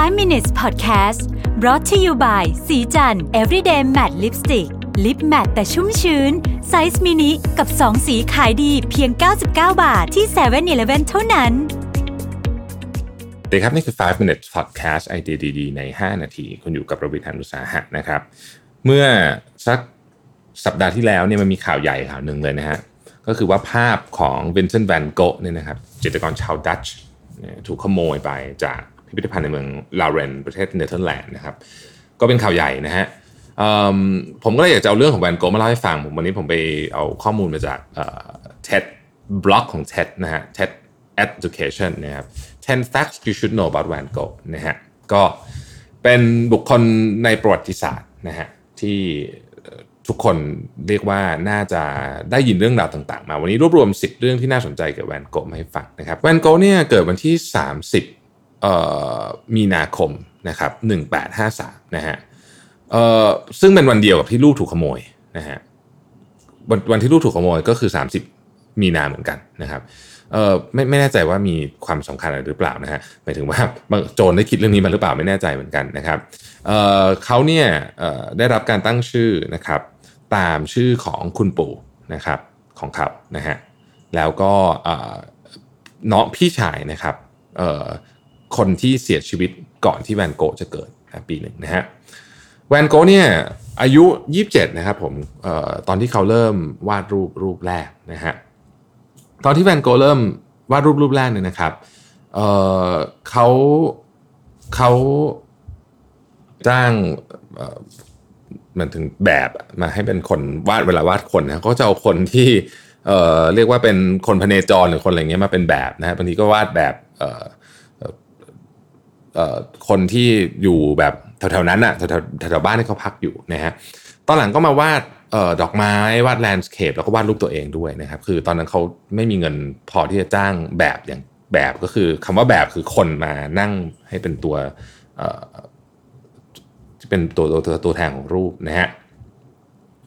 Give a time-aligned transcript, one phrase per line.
[0.00, 1.20] 5 minutes podcast
[1.60, 4.68] brought to you by ศรีจันทร์ everyday matte lipstick
[5.04, 6.32] lip matte แต่ชุ่มชื้น
[6.68, 9.46] size mini กับ 2 สีขายดีเพียง 99
[9.82, 11.52] บาทที่7 e เ e ่ e อเท่านั้น
[13.42, 18.20] สวัสดีครับ นี่คือ 5 minutes podcast ไอเดียดีๆ ใน 5 นาที คุณอยู่กับประวิทยานุสาหะนะครับ
[18.84, 19.04] เมื่อ
[19.66, 19.78] สัก
[20.64, 22.78] สัปดาห์ที่แล้วเนี่ยมันมีข่าวใหญ่ข่าวหนึ่งเลยนะฮะ
[23.26, 26.94] ก็คือว่าภาพของวินเซนต์แวนโกะเนี่ยนะครับจิตรกรชาวดัตช์
[27.66, 28.30] ถูกขโมยไป
[28.64, 28.80] จาก
[29.10, 29.66] พิพิธภัณฑ์ในเมือง
[30.00, 31.54] ลาเรนประเทศเนเธอร์แลนด์นะครับ
[32.20, 33.06] ก็เป็นข่าวใหญ่นะฮะ
[34.44, 36.54] ผมก็เลยอยากจะเอาเรื่องของแวนโกะมาเล่าให้ฟังผมวันนี้ผมไป
[36.94, 37.78] เอาข้อมูลมาจาก
[38.64, 38.84] เท็ด
[39.44, 40.70] บล็อกของ TED นะฮะ TED
[41.24, 42.26] Education นะครับ
[42.66, 44.74] 10 facts you should know about Van Gogh นะฮะ
[45.12, 45.22] ก็
[46.02, 46.20] เป็น
[46.52, 46.82] บุคคล
[47.24, 48.48] ในประวัติศาสตร์นะฮะ
[48.80, 48.98] ที่
[50.08, 50.36] ทุกคน
[50.88, 51.20] เรียกว่า
[51.50, 51.82] น่าจะ
[52.30, 57.34] ได้ยินเรื่องราวต่างๆ มา วันนี้รวบรวม 10 เรื่องที่น่าสนใจเกี่ยวกับแวนโกะมาให้ฟังนะครับแวนโกะเนี่ยเกิดวันที่
[57.80, 58.19] 30
[59.56, 60.10] มีนาคม
[60.48, 60.72] นะครับ
[61.34, 62.16] 1853นะฮะ
[62.90, 63.28] เอ่อ
[63.60, 65.00] ซึ่งเป็นวันเดียวกับที่ลูกถูกขโมย
[65.36, 65.58] นะฮะ
[66.70, 67.90] วันวันที่ลูกถูกขโมยก็คือ
[68.34, 69.82] 30 มีนาเหมือนกันนะครับ
[70.32, 73.58] เออไม่ไม่แน่ใจว่ามีความสำคัญอะไรหรือเปล่านะฮะหมายถึงว่า
[74.14, 76.18] โจรได้คิดเรื่องนี้มาหรือเปล่าไม่แน่ใจเหมือนกันนะครับ
[76.66, 76.72] เอ
[77.04, 77.66] อเขาเนี่ย
[77.98, 79.80] เอ่อได้รับการตั้งชื่อนะครับ
[80.36, 81.72] ตามชื่อของคุณปู่
[82.14, 82.38] นะครับ
[82.80, 83.56] ของเขานะฮะ
[84.16, 84.52] แล้วก็
[84.84, 85.14] เอ่อ
[86.12, 87.14] น้องพี่ชายนะครับ
[87.58, 87.86] เอ่อ
[88.56, 89.50] คนที่เสียชีวิต
[89.86, 90.90] ก่อนที่แวนโกจะเกิด
[91.28, 91.82] ปีหนึ่งนะฮะ
[92.68, 93.26] แวนโกเนี่ย
[93.82, 94.04] อายุ
[94.40, 95.14] 27 นะครับผม
[95.46, 96.56] ออตอนที่เขาเริ่ม
[96.88, 98.34] วาดรูปรูปแรกนะฮะ
[99.44, 100.20] ตอนที่แวนโกเริ่ม
[100.72, 101.72] วาดรูปรูปแรกเนี่ยนะครับ
[102.34, 103.46] เเขา
[104.76, 104.90] เขา
[106.68, 106.92] จ้าง
[107.54, 112.48] เหมันถึงแบบมาให้เป็นคนวาดเวลาวาดคนนะก็จะเอาคนที่
[113.06, 116.94] เเรียกว่าเป็นคนพเนจรหรือคนอะไรเงี้ยมาเป็นแบบนะฮะบางทีก็วาดแบบ
[119.88, 120.28] คนที่
[120.62, 123.72] อยู่แบบแถวๆนั้นอะแถวๆแถวๆบ้านที่เขาพักอยู่นะฮะ
[124.28, 125.02] ตอนหลังก็มาวาด
[125.34, 125.94] ออดอกไม้
[126.26, 128.80] วาดแลนด์สเคปแล้วก็วาดรูปตัวเองด้วยนะครับคือตอนนั้นเขา
[129.16, 129.54] ไม่มีเงิน
[129.90, 131.20] พอที่จะจ้างแบบอย่าง
[131.52, 133.72] แบบก็คือคำว่าแบบคือคนมานั่ง
[134.08, 134.56] ให้เป็นตัว
[135.18, 138.88] เเป็นตัวตัวตัวตัวแทนของรูปนะฮะ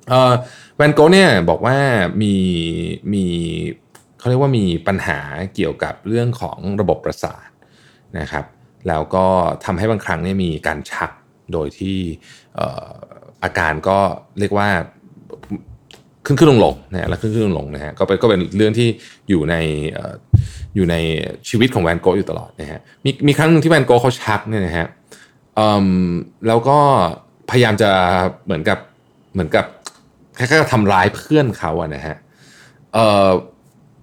[0.10, 0.34] เอ่อ
[0.76, 1.78] แวนโกเนี่ยบอกว่า
[2.22, 2.36] มี
[3.14, 3.26] มี
[4.20, 5.20] เขาเรียกว่ามีปัญหา
[5.56, 7.50] เกี่ยวกับเรื่องของระบบประสาท
[8.20, 8.46] นะครับ
[8.88, 9.26] แล้วก็
[9.66, 11.10] ทำให้บางครั้งเนี่ยมีการชัก
[11.54, 11.98] โดยที่
[12.60, 12.62] อ
[13.44, 13.98] อาการก็
[14.40, 14.70] เรียกว่า
[16.26, 18.88] ขึ้นขึ้นลงลงนะฮะแล้วขึ้นขึ้นลงลงนะฮะก็เป็นก็เป็นเรื่องที่
[19.30, 19.56] อยู่ใน
[20.76, 20.96] อยู่ใน
[21.50, 24.88] ชีวิตของแวนโกะอยู่ตลอดนะฮะมีมีครั้งหนึ่งที่แวนโกะเขาชักเนี่ยนะฮะ
[26.48, 26.78] แล้วก็
[27.50, 27.92] พยายามจะ
[28.46, 28.80] เหมือนกับ
[29.34, 29.66] เหมือนกับ
[30.36, 32.16] แคล้ายๆทำร้ายเพื่อนเขาอะนะฮะ
[32.94, 33.30] เออ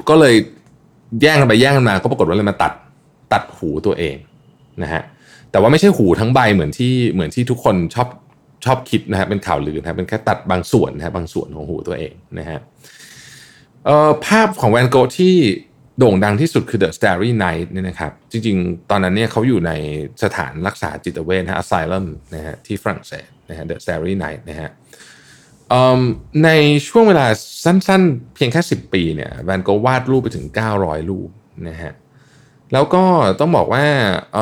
[0.08, 0.34] ก็เลย
[1.22, 2.72] แย่งกันไปแย่งกันมาก็ปรากฏว่าเลยมาตัด
[3.32, 4.16] ตัดหูตัวเอง
[4.82, 5.02] นะฮะ
[5.50, 8.08] แต่ว่าไม่ใช่หูทั้งใบเหมือนที่เหมือนที่ทุกคนชอบ
[8.64, 12.58] ชอบคิดนะฮะเป็นข่าวลือนะฮะเป็นแค่ตัดบางส่วนนะฮะบางส่วนของหูตัวเองนะฮะ
[13.84, 15.34] เอ่อภาพของแวนโกที่
[15.98, 19.72] โด่งดังที่สุดคือ The Starry Night เนี่ยนะครับจริงๆ ตอนนั้นเนี่ยเขาอยู่ใน
[20.22, 24.70] สถานรักษาจิตเวชนะฮะ Asylum นะฮะที่ฝรั่งเศสนะฮะ The Starry Night นะฮะ
[26.44, 26.50] ใน
[26.88, 27.26] ช่วงเวลา
[27.64, 30.46] สั้นๆ เพียงแค่ 10 ปีเนี่ยแวนโกวาดรูปไปถึง
[30.78, 31.30] 900 รูป
[31.68, 31.92] นะฮะ
[32.72, 33.02] แล้วก็
[33.40, 33.84] ต้องบอกว่า
[34.34, 34.36] เ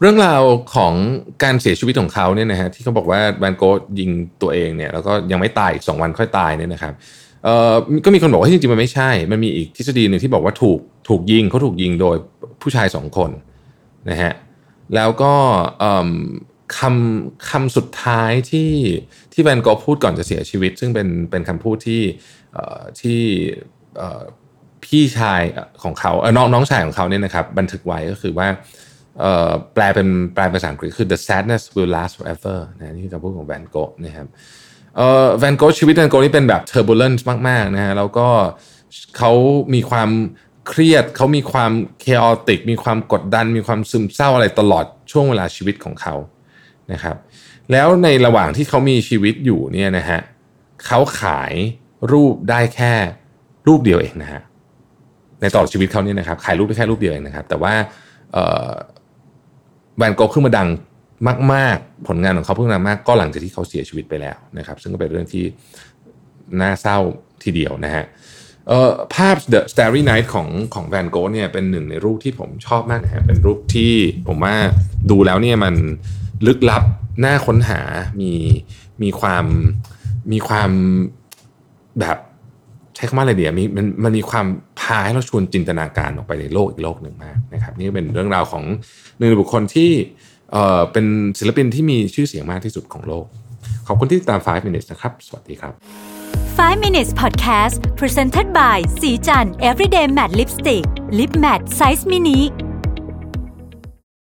[0.00, 0.42] เรื่องราว
[0.74, 0.94] ของ
[1.42, 4.10] การเสียชีวิตของเขาเนี่ยนะฮะที่เขาบอกว่าแวนโกะยิง
[4.42, 6.94] ตัวเองเนี่ยแล้วก็ยังไม่ตายอีกสองวันค่อยตายเนี่ยนะครับ
[8.04, 12.16] ก็มีคนบอกว่าจริงๆมันไม่ใช่ มันมีอีกทฤษฎีหนึ่งที่บอกว่าถูกถูกยิงเขาถูกยิงโดย
[12.62, 13.30] ผู้ชายสองคน
[14.10, 14.32] นะฮะ
[14.94, 15.34] แล้วก็
[16.78, 18.72] คำคำสุดท้ายที่
[19.32, 22.02] ที่แวนโกะพูดก่อนจะเสียชีวิต ซึ่งเป็นเป็นคำพูดที่
[23.00, 23.20] ที่
[24.86, 25.42] พี่ชาย
[25.82, 28.48] ของเขาเออน้องน้องชายของเขาเนี่ยนะครับบันทึกไว้ก็คือว่า
[29.20, 34.26] เอ่อแปลเป็นแปลเป็นภาษาอังกฤษคือ the sadness will last forever นะนี่คือคำพูดของแวนโกะนะครับ
[34.96, 38.28] เอ่อแวนโกะชีวิตแวนโกะนี่เป็นแบบ turbulence มากๆนะฮะแล้วก็
[39.16, 39.32] เขา
[39.74, 40.10] มีความ
[40.68, 46.14] เครียดเขามีความ chaotic มีความกดดัน มีความซึมเศร้าอะไรตลอดช่วงเวลาชีวิตของเขา
[46.92, 47.16] นะครับ
[47.72, 50.20] แล้วในระหว่างที่เขามีชีวิตอยู่เนี่ยนะฮะ
[50.86, 51.52] เขาขาย
[52.12, 52.94] รูปได้แค่
[53.66, 54.42] รูปเดียวเองนะฮะ
[55.40, 57.74] ในตลอดชีวิตเขาเนี่ยนะครับขายรูปได้แค่รูปเดียวเองนะครับ แต่ว่า
[59.98, 60.68] แวนโกะขึ้นมาดัง
[61.52, 65.44] มาก ๆ ผลงานของเขาเพิ่งดังมากก็หลังจากที่เขาเสียชีวิตไปแล้วนะครับ ซึ่งก็เป็นเรื่องที่
[66.60, 66.98] น่าเศร้า
[67.44, 68.04] ทีเดียวนะฮะ
[69.14, 73.92] ภาพ The Starry Night ของของแวนโกะเนี่ยเป็นหนึ่งในรูปที่ผมชอบมากนะฮะเป็นรูปที่
[74.28, 74.54] ผมว่า
[75.10, 75.74] ดูแล้วเนี่ยมัน
[76.46, 76.82] ลึกลับ
[77.24, 77.80] น่าค้นหา
[78.20, 78.32] มี
[79.02, 79.44] มีความ
[80.32, 80.70] มีความ
[82.00, 82.18] แบบ
[82.96, 84.46] ใช้คำว่าอะไรเดียมีมันมันมีความ
[84.80, 88.64] พาให้เราชวนจินตนาการออกไปในโลกอีกโลกหนึ่งมากนะครับนี่เป็นเรื่องราวของ
[89.18, 89.90] หนึ่งในบุคคลที่
[90.52, 91.06] เอ่อเป็น
[91.38, 93.24] ศิลปินที่มีชื่อเสียงมากที่สุดของโลก
[93.86, 95.72] ขอบคุณที่ติดตาม 5 minutes นะครับ สวัสดีครับ
[96.58, 100.84] 5 minutes podcast presented by สีจัน everyday matte lipstick
[101.18, 102.38] lip matte size mini